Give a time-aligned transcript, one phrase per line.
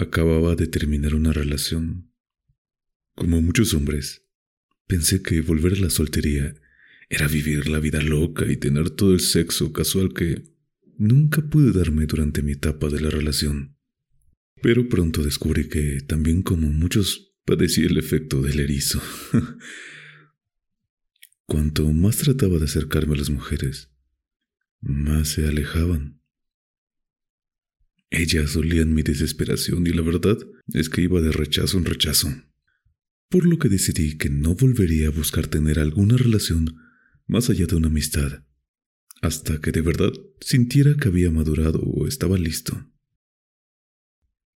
[0.00, 2.10] Acababa de terminar una relación.
[3.14, 4.24] Como muchos hombres,
[4.86, 6.54] pensé que volver a la soltería
[7.10, 10.54] era vivir la vida loca y tener todo el sexo casual que
[10.96, 13.76] nunca pude darme durante mi etapa de la relación.
[14.62, 19.02] Pero pronto descubrí que, también como muchos, padecí el efecto del erizo.
[21.44, 23.90] Cuanto más trataba de acercarme a las mujeres,
[24.80, 26.19] más se alejaban.
[28.10, 30.36] Ellas olían mi desesperación y la verdad
[30.72, 32.28] es que iba de rechazo en rechazo.
[33.28, 36.76] Por lo que decidí que no volvería a buscar tener alguna relación
[37.28, 38.44] más allá de una amistad,
[39.22, 42.90] hasta que de verdad sintiera que había madurado o estaba listo.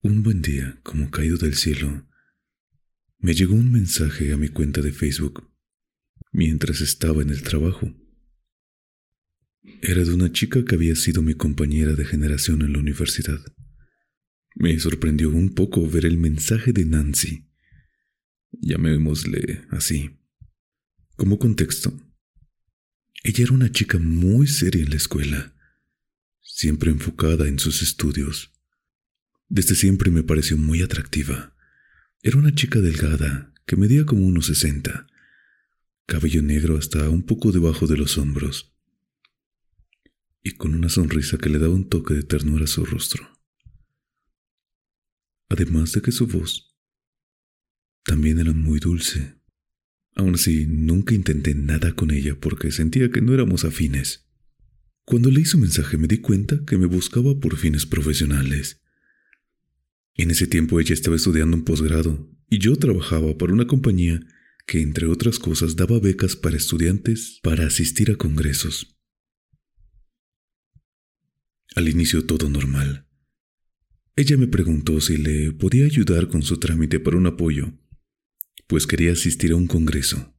[0.02, 2.08] Un buen día, como caído del cielo,
[3.18, 5.50] me llegó un mensaje a mi cuenta de Facebook
[6.32, 7.94] mientras estaba en el trabajo.
[9.80, 13.40] Era de una chica que había sido mi compañera de generación en la universidad.
[14.54, 17.48] Me sorprendió un poco ver el mensaje de Nancy.
[18.52, 20.18] Llamémosle así.
[21.16, 21.92] Como contexto,
[23.22, 25.54] ella era una chica muy seria en la escuela,
[26.40, 28.52] siempre enfocada en sus estudios.
[29.48, 31.54] Desde siempre me pareció muy atractiva.
[32.22, 35.06] Era una chica delgada, que medía como unos sesenta,
[36.06, 38.74] cabello negro hasta un poco debajo de los hombros
[40.42, 43.33] y con una sonrisa que le daba un toque de ternura a su rostro.
[45.54, 46.74] Además de que su voz
[48.04, 49.36] también era muy dulce.
[50.16, 54.28] Aún así, nunca intenté nada con ella porque sentía que no éramos afines.
[55.04, 58.82] Cuando leí su mensaje me di cuenta que me buscaba por fines profesionales.
[60.16, 64.26] En ese tiempo ella estaba estudiando un posgrado y yo trabajaba para una compañía
[64.66, 68.98] que, entre otras cosas, daba becas para estudiantes para asistir a congresos.
[71.76, 73.06] Al inicio todo normal.
[74.16, 77.72] Ella me preguntó si le podía ayudar con su trámite para un apoyo,
[78.68, 80.34] pues quería asistir a un congreso.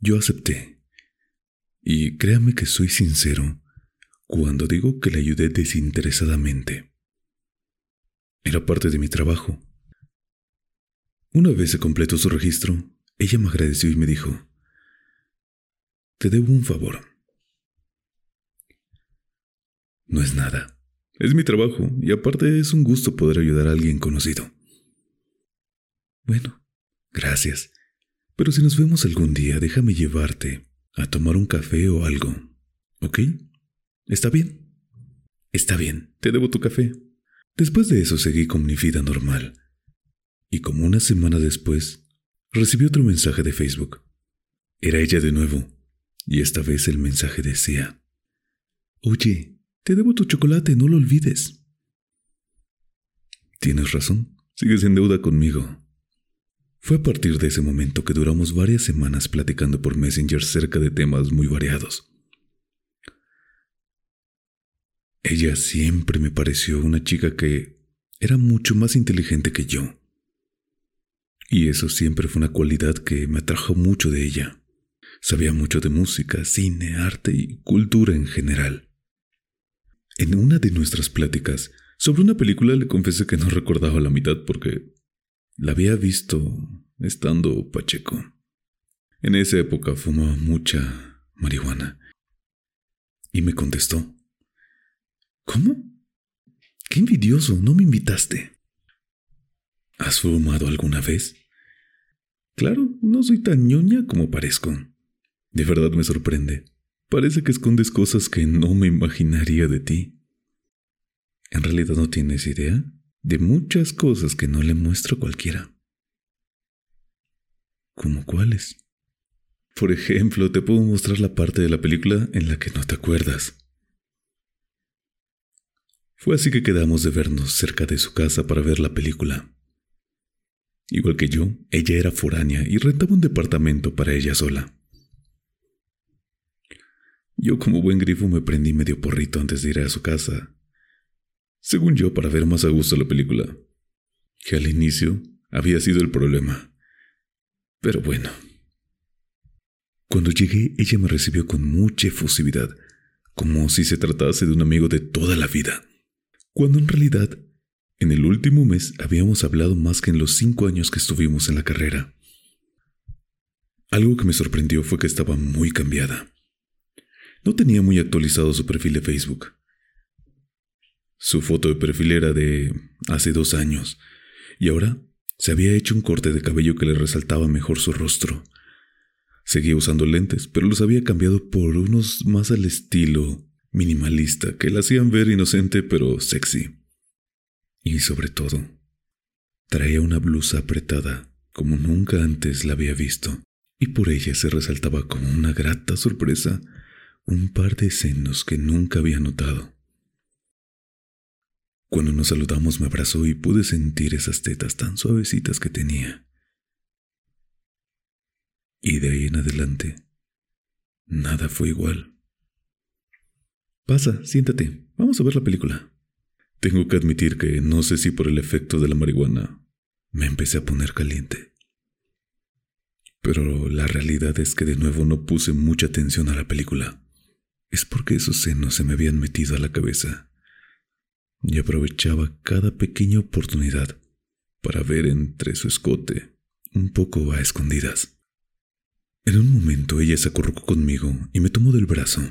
[0.00, 0.80] Yo acepté.
[1.82, 3.62] Y créame que soy sincero
[4.26, 6.92] cuando digo que le ayudé desinteresadamente.
[8.44, 9.60] Era parte de mi trabajo.
[11.32, 14.48] Una vez se completó su registro, ella me agradeció y me dijo,
[16.18, 17.00] Te debo un favor.
[20.06, 20.75] No es nada.
[21.18, 24.50] Es mi trabajo y aparte es un gusto poder ayudar a alguien conocido.
[26.24, 26.62] Bueno,
[27.12, 27.70] gracias.
[28.36, 32.34] Pero si nos vemos algún día, déjame llevarte a tomar un café o algo.
[33.00, 33.20] ¿Ok?
[34.06, 34.66] ¿Está bien?
[35.52, 36.92] Está bien, te debo tu café.
[37.56, 39.54] Después de eso seguí con mi vida normal.
[40.50, 42.06] Y como una semana después,
[42.52, 44.02] recibí otro mensaje de Facebook.
[44.80, 45.66] Era ella de nuevo,
[46.26, 48.02] y esta vez el mensaje decía,
[49.00, 49.55] Oye,
[49.86, 51.60] te debo tu chocolate, no lo olvides.
[53.60, 55.80] Tienes razón, sigues en deuda conmigo.
[56.80, 60.90] Fue a partir de ese momento que duramos varias semanas platicando por Messenger cerca de
[60.90, 62.12] temas muy variados.
[65.22, 67.78] Ella siempre me pareció una chica que
[68.18, 70.00] era mucho más inteligente que yo.
[71.48, 74.60] Y eso siempre fue una cualidad que me atrajo mucho de ella.
[75.20, 78.85] Sabía mucho de música, cine, arte y cultura en general.
[80.18, 84.44] En una de nuestras pláticas sobre una película le confesé que no recordaba la mitad
[84.46, 84.94] porque
[85.56, 86.42] la había visto
[86.98, 88.32] estando Pacheco.
[89.20, 91.98] En esa época fumaba mucha marihuana.
[93.32, 94.14] Y me contestó,
[95.44, 95.76] ¿Cómo?
[96.88, 98.52] Qué envidioso, no me invitaste.
[99.98, 101.36] ¿Has fumado alguna vez?
[102.54, 104.76] Claro, no soy tan ñoña como parezco.
[105.50, 106.64] De verdad me sorprende.
[107.08, 110.20] Parece que escondes cosas que no me imaginaría de ti.
[111.50, 112.84] En realidad no tienes idea
[113.22, 115.72] de muchas cosas que no le muestro a cualquiera.
[117.94, 118.76] ¿Cómo cuáles?
[119.74, 122.96] Por ejemplo, te puedo mostrar la parte de la película en la que no te
[122.96, 123.56] acuerdas.
[126.16, 129.48] Fue así que quedamos de vernos cerca de su casa para ver la película.
[130.88, 134.75] Igual que yo, ella era foránea y rentaba un departamento para ella sola.
[137.36, 140.54] Yo como buen grifo me prendí medio porrito antes de ir a su casa.
[141.60, 143.56] Según yo, para ver más a gusto la película.
[144.38, 146.72] Que al inicio había sido el problema.
[147.80, 148.30] Pero bueno.
[150.08, 152.70] Cuando llegué, ella me recibió con mucha efusividad,
[153.34, 155.84] como si se tratase de un amigo de toda la vida.
[156.52, 157.38] Cuando en realidad,
[157.98, 161.56] en el último mes habíamos hablado más que en los cinco años que estuvimos en
[161.56, 162.14] la carrera.
[163.90, 166.32] Algo que me sorprendió fue que estaba muy cambiada.
[167.46, 169.52] No tenía muy actualizado su perfil de Facebook.
[171.16, 172.74] Su foto de perfil era de
[173.08, 174.00] hace dos años,
[174.58, 174.98] y ahora
[175.38, 178.42] se había hecho un corte de cabello que le resaltaba mejor su rostro.
[179.44, 184.80] Seguía usando lentes, pero los había cambiado por unos más al estilo minimalista, que la
[184.80, 186.80] hacían ver inocente pero sexy.
[187.84, 188.60] Y sobre todo,
[189.68, 193.40] traía una blusa apretada como nunca antes la había visto,
[193.78, 196.60] y por ella se resaltaba como una grata sorpresa
[197.26, 199.74] un par de senos que nunca había notado.
[201.88, 206.24] Cuando nos saludamos me abrazó y pude sentir esas tetas tan suavecitas que tenía.
[208.80, 209.96] Y de ahí en adelante,
[211.06, 212.16] nada fue igual.
[213.86, 215.92] Pasa, siéntate, vamos a ver la película.
[216.60, 219.60] Tengo que admitir que no sé si por el efecto de la marihuana
[220.12, 221.54] me empecé a poner caliente.
[223.20, 227.02] Pero la realidad es que de nuevo no puse mucha atención a la película
[227.70, 230.30] es porque esos senos se me habían metido a la cabeza
[231.42, 234.00] y aprovechaba cada pequeña oportunidad
[234.60, 236.36] para ver entre su escote
[236.72, 238.18] un poco a escondidas.
[239.24, 242.22] En un momento ella se acurrucó conmigo y me tomó del brazo.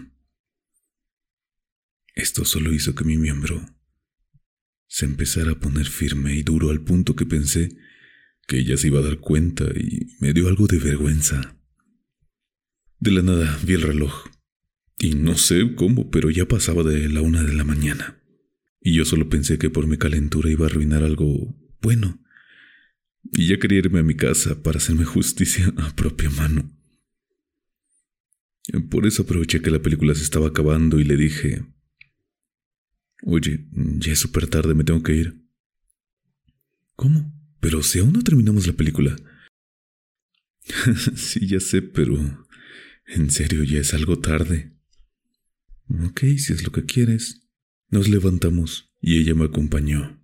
[2.13, 3.65] Esto solo hizo que mi miembro
[4.87, 7.75] se empezara a poner firme y duro al punto que pensé
[8.47, 11.57] que ella se iba a dar cuenta y me dio algo de vergüenza.
[12.99, 14.34] De la nada vi el reloj
[15.05, 18.19] y no sé cómo, pero ya pasaba de la una de la mañana.
[18.81, 22.19] Y yo solo pensé que por mi calentura iba a arruinar algo bueno.
[23.31, 26.71] Y ya quería irme a mi casa para hacerme justicia a propia mano.
[28.89, 31.63] Por eso aproveché que la película se estaba acabando y le dije,
[33.21, 35.39] Oye, ya es súper tarde, me tengo que ir.
[36.95, 37.31] ¿Cómo?
[37.59, 39.15] Pero si aún no terminamos la película.
[41.15, 42.43] sí, ya sé, pero...
[43.07, 44.74] En serio, ya es algo tarde.
[45.87, 47.47] Ok, si es lo que quieres.
[47.89, 50.19] Nos levantamos y ella me acompañó.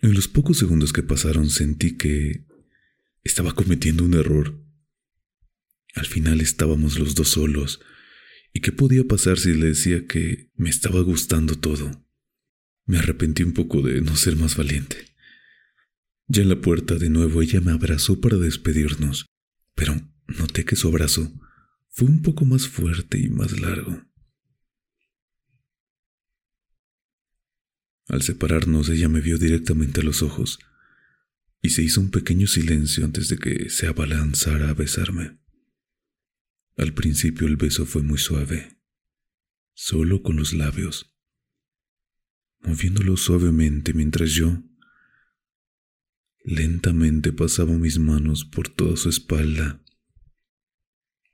[0.00, 2.44] En los pocos segundos que pasaron sentí que
[3.22, 4.60] estaba cometiendo un error.
[5.94, 7.80] Al final estábamos los dos solos.
[8.52, 12.04] ¿Y qué podía pasar si le decía que me estaba gustando todo?
[12.84, 14.96] Me arrepentí un poco de no ser más valiente.
[16.26, 19.26] Ya en la puerta de nuevo ella me abrazó para despedirnos,
[19.74, 19.94] pero
[20.26, 21.32] noté que su abrazo
[21.92, 24.02] fue un poco más fuerte y más largo.
[28.08, 30.58] Al separarnos, ella me vio directamente a los ojos
[31.60, 35.38] y se hizo un pequeño silencio antes de que se abalanzara a besarme.
[36.78, 38.80] Al principio el beso fue muy suave,
[39.74, 41.14] solo con los labios,
[42.60, 44.62] moviéndolo suavemente mientras yo
[46.42, 49.81] lentamente pasaba mis manos por toda su espalda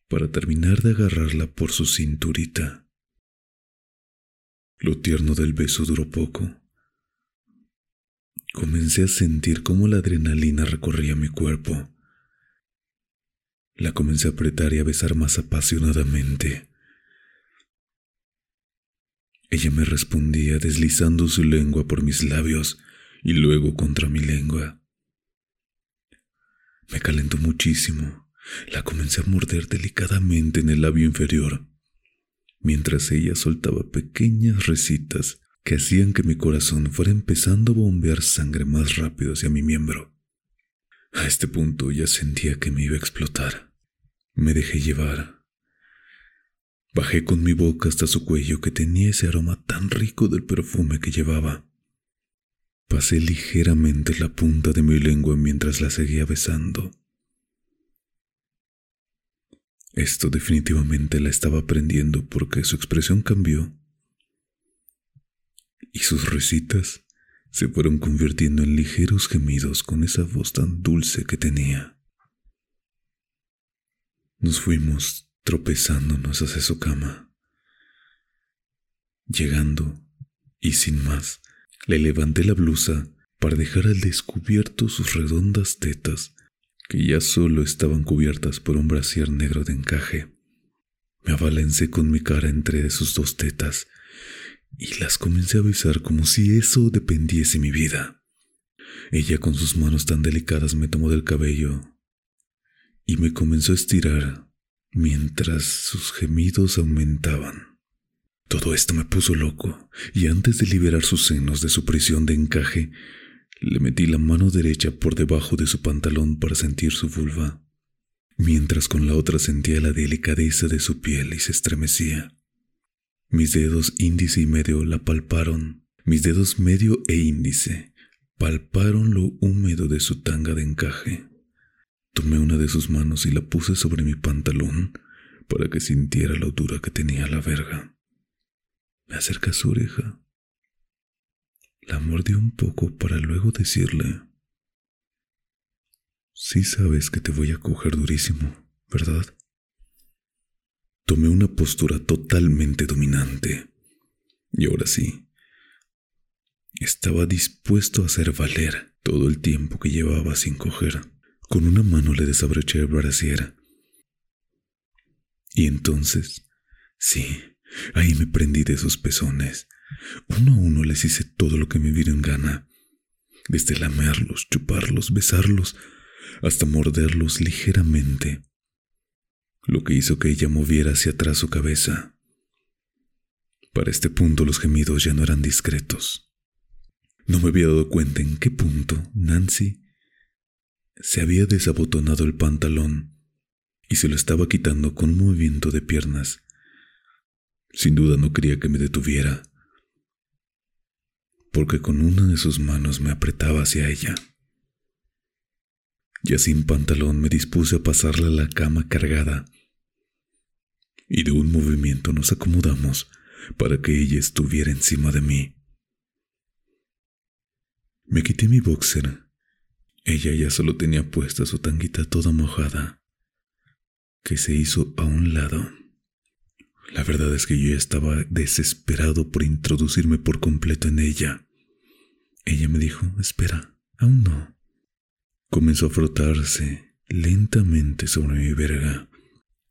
[0.09, 2.87] para terminar de agarrarla por su cinturita.
[4.79, 6.63] Lo tierno del beso duró poco.
[8.55, 11.95] Comencé a sentir cómo la adrenalina recorría mi cuerpo.
[13.75, 16.71] La comencé a apretar y a besar más apasionadamente.
[19.51, 22.79] Ella me respondía deslizando su lengua por mis labios
[23.23, 24.81] y luego contra mi lengua.
[26.89, 28.28] Me calentó muchísimo
[28.73, 31.67] la comencé a morder delicadamente en el labio inferior,
[32.61, 38.65] mientras ella soltaba pequeñas risitas que hacían que mi corazón fuera empezando a bombear sangre
[38.65, 40.15] más rápido hacia mi miembro.
[41.13, 43.73] A este punto ya sentía que me iba a explotar.
[44.35, 45.43] Me dejé llevar.
[46.95, 51.01] Bajé con mi boca hasta su cuello que tenía ese aroma tan rico del perfume
[51.01, 51.67] que llevaba.
[52.89, 56.91] Pasé ligeramente la punta de mi lengua mientras la seguía besando.
[59.99, 63.77] Esto definitivamente la estaba aprendiendo porque su expresión cambió
[65.91, 67.05] y sus risitas
[67.51, 71.99] se fueron convirtiendo en ligeros gemidos con esa voz tan dulce que tenía.
[74.39, 77.35] Nos fuimos tropezándonos hacia su cama.
[79.27, 80.01] Llegando,
[80.61, 81.41] y sin más,
[81.89, 83.09] le levanté la blusa
[83.41, 86.37] para dejar al descubierto sus redondas tetas
[86.89, 90.29] que ya solo estaban cubiertas por un brasier negro de encaje.
[91.25, 93.87] Me abalancé con mi cara entre sus dos tetas
[94.79, 98.23] y las comencé a besar como si eso dependiese mi vida.
[99.11, 101.83] Ella con sus manos tan delicadas me tomó del cabello
[103.05, 104.49] y me comenzó a estirar
[104.91, 107.79] mientras sus gemidos aumentaban.
[108.49, 112.35] Todo esto me puso loco y antes de liberar sus senos de su prisión de
[112.35, 112.91] encaje,
[113.61, 117.63] le metí la mano derecha por debajo de su pantalón para sentir su vulva,
[118.37, 122.35] mientras con la otra sentía la delicadeza de su piel y se estremecía.
[123.31, 125.85] Mis dedos índice y medio la palparon.
[126.05, 127.93] Mis dedos medio e índice
[128.39, 131.29] palparon lo húmedo de su tanga de encaje.
[132.15, 134.93] Tomé una de sus manos y la puse sobre mi pantalón
[135.49, 137.95] para que sintiera la dura que tenía la verga.
[139.07, 140.21] Me acerca a su oreja.
[141.89, 144.21] La mordió un poco para luego decirle,
[146.35, 148.55] Sí sabes que te voy a coger durísimo,
[148.91, 149.25] ¿verdad?
[151.07, 153.71] Tomé una postura totalmente dominante.
[154.53, 155.31] Y ahora sí,
[156.75, 161.01] estaba dispuesto a hacer valer todo el tiempo que llevaba sin coger.
[161.49, 163.57] Con una mano le desabroché el brasier.
[165.55, 166.47] Y entonces,
[166.99, 167.57] sí,
[167.95, 169.69] ahí me prendí de esos pezones.
[170.29, 172.69] Uno a uno les hice todo lo que me en gana.
[173.49, 175.77] Desde lamerlos, chuparlos, besarlos,
[176.43, 178.43] hasta morderlos ligeramente
[179.69, 182.17] lo que hizo que ella moviera hacia atrás su cabeza.
[183.75, 186.33] Para este punto los gemidos ya no eran discretos.
[187.27, 189.85] No me había dado cuenta en qué punto Nancy
[190.97, 193.15] se había desabotonado el pantalón
[193.91, 196.43] y se lo estaba quitando con un movimiento de piernas.
[197.71, 199.43] Sin duda no quería que me detuviera,
[201.59, 204.15] porque con una de sus manos me apretaba hacia ella.
[206.23, 209.45] Ya sin pantalón me dispuse a pasarle la cama cargada
[211.09, 213.11] y de un movimiento nos acomodamos
[213.57, 215.57] para que ella estuviera encima de mí.
[218.05, 219.25] Me quité mi boxer.
[220.05, 223.03] Ella ya solo tenía puesta su tanguita toda mojada,
[224.23, 225.69] que se hizo a un lado.
[226.93, 231.45] La verdad es que yo estaba desesperado por introducirme por completo en ella.
[232.49, 234.57] Ella me dijo, espera, aún no.
[235.51, 239.09] Comenzó a frotarse lentamente sobre mi verga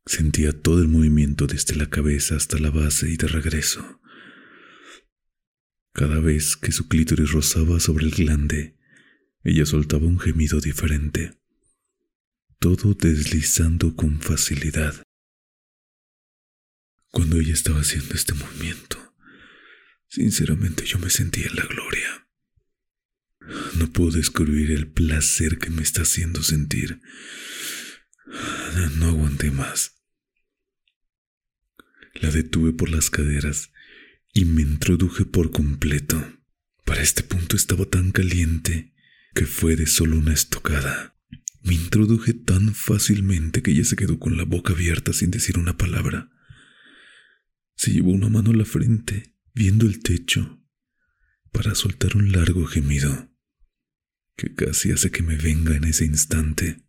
[0.08, 4.00] Sentía todo el movimiento desde la cabeza hasta la base y de regreso.
[5.92, 8.78] Cada vez que su clítoris rozaba sobre el glande,
[9.44, 11.38] ella soltaba un gemido diferente,
[12.60, 15.04] todo deslizando con facilidad.
[17.12, 19.14] Cuando ella estaba haciendo este movimiento,
[20.08, 22.27] sinceramente yo me sentía en la gloria.
[23.76, 27.02] No puedo describir el placer que me está haciendo sentir.
[28.98, 29.94] No aguanté más.
[32.16, 33.72] La detuve por las caderas
[34.34, 36.24] y me introduje por completo.
[36.84, 38.94] Para este punto estaba tan caliente
[39.36, 41.16] que fue de solo una estocada.
[41.62, 45.78] Me introduje tan fácilmente que ella se quedó con la boca abierta sin decir una
[45.78, 46.32] palabra.
[47.76, 50.64] Se llevó una mano a la frente, viendo el techo,
[51.52, 53.30] para soltar un largo gemido,
[54.38, 56.84] que casi hace que me venga en ese instante.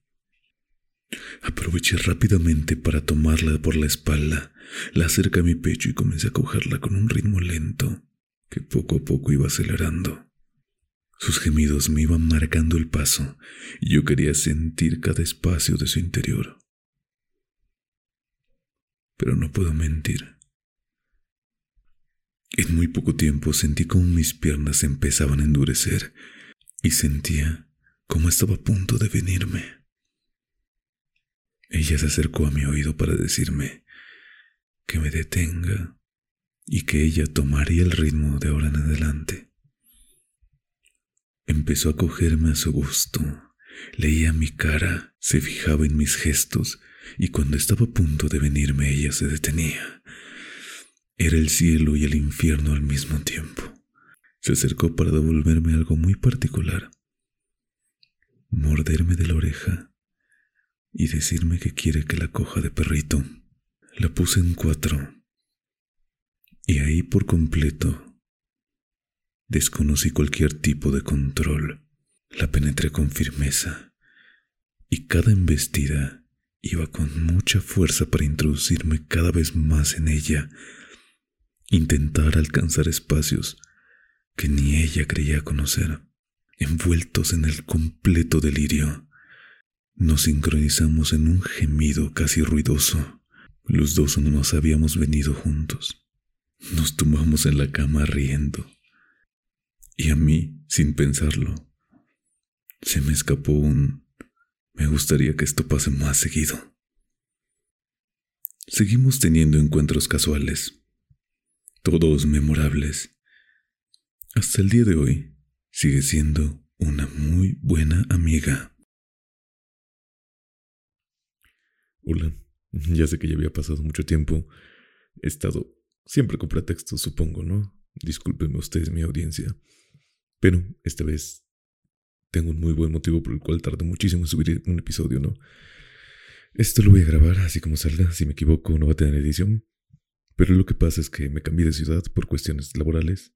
[1.42, 4.52] Aproveché rápidamente para tomarla por la espalda,
[4.92, 8.04] la acerqué a mi pecho y comencé a cogerla con un ritmo lento
[8.50, 10.26] que poco a poco iba acelerando.
[11.18, 13.38] Sus gemidos me iban marcando el paso
[13.80, 16.58] y yo quería sentir cada espacio de su interior.
[19.16, 20.36] Pero no puedo mentir.
[22.56, 26.12] En muy poco tiempo sentí como mis piernas empezaban a endurecer
[26.82, 27.68] y sentía
[28.06, 29.84] como estaba a punto de venirme.
[31.68, 33.84] Ella se acercó a mi oído para decirme
[34.86, 35.98] que me detenga
[36.64, 39.50] y que ella tomaría el ritmo de ahora en adelante.
[41.46, 43.20] Empezó a cogerme a su gusto,
[43.96, 46.80] leía mi cara, se fijaba en mis gestos
[47.18, 50.02] y cuando estaba a punto de venirme ella se detenía.
[51.16, 53.77] Era el cielo y el infierno al mismo tiempo.
[54.40, 56.90] Se acercó para devolverme algo muy particular.
[58.50, 59.92] Morderme de la oreja
[60.92, 63.24] y decirme que quiere que la coja de perrito.
[63.96, 65.18] La puse en cuatro
[66.68, 68.14] y ahí por completo
[69.48, 71.82] desconocí cualquier tipo de control.
[72.30, 73.94] La penetré con firmeza
[74.90, 76.22] y cada embestida
[76.60, 80.50] iba con mucha fuerza para introducirme cada vez más en ella,
[81.70, 83.56] intentar alcanzar espacios
[84.38, 86.00] que ni ella creía conocer,
[86.58, 89.08] envueltos en el completo delirio.
[89.96, 93.20] Nos sincronizamos en un gemido casi ruidoso,
[93.64, 96.06] Los dos no nos habíamos venido juntos.
[96.74, 98.64] Nos tumbamos en la cama riendo.
[99.96, 101.54] Y a mí, sin pensarlo,
[102.80, 104.06] se me escapó un...
[104.72, 106.74] Me gustaría que esto pase más seguido.
[108.68, 110.80] Seguimos teniendo encuentros casuales,
[111.82, 113.17] todos memorables.
[114.38, 115.34] Hasta el día de hoy
[115.72, 118.72] sigue siendo una muy buena amiga.
[122.04, 122.32] Hola,
[122.70, 124.46] ya sé que ya había pasado mucho tiempo.
[125.22, 125.76] He estado
[126.06, 127.76] siempre con pretextos, supongo, ¿no?
[127.94, 129.56] Discúlpenme ustedes, mi audiencia.
[130.38, 131.44] Pero esta vez
[132.30, 135.34] tengo un muy buen motivo por el cual tardé muchísimo en subir un episodio, ¿no?
[136.54, 138.12] Esto lo voy a grabar así como salga.
[138.12, 139.66] Si me equivoco, no va a tener edición.
[140.36, 143.34] Pero lo que pasa es que me cambié de ciudad por cuestiones laborales.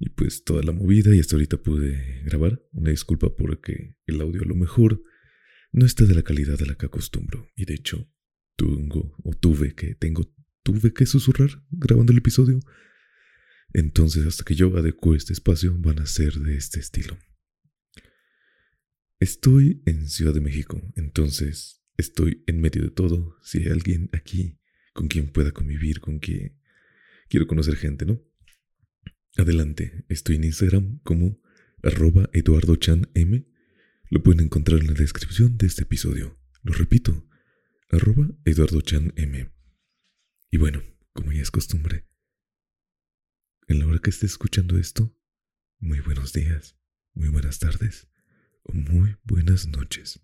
[0.00, 2.60] Y pues toda la movida y hasta ahorita pude grabar.
[2.72, 5.00] Una disculpa porque el audio a lo mejor
[5.70, 7.46] no está de la calidad a la que acostumbro.
[7.54, 8.10] Y de hecho,
[8.56, 12.58] tengo o tuve que, tengo, tuve que susurrar grabando el episodio.
[13.72, 17.16] Entonces, hasta que yo adecuo este espacio, van a ser de este estilo.
[19.20, 23.36] Estoy en Ciudad de México, entonces Estoy en medio de todo.
[23.42, 24.58] Si hay alguien aquí
[24.94, 26.58] con quien pueda convivir, con quien
[27.28, 28.22] quiero conocer gente, ¿no?
[29.36, 31.40] Adelante, estoy en Instagram como
[31.82, 33.04] arroba eduardochanm.
[34.10, 36.38] Lo pueden encontrar en la descripción de este episodio.
[36.62, 37.28] Lo repito,
[37.90, 39.12] arroba eduardochanm.
[40.50, 40.82] Y bueno,
[41.12, 42.06] como ya es costumbre,
[43.68, 45.16] en la hora que esté escuchando esto,
[45.78, 46.76] muy buenos días,
[47.14, 48.08] muy buenas tardes
[48.64, 50.20] o muy buenas noches.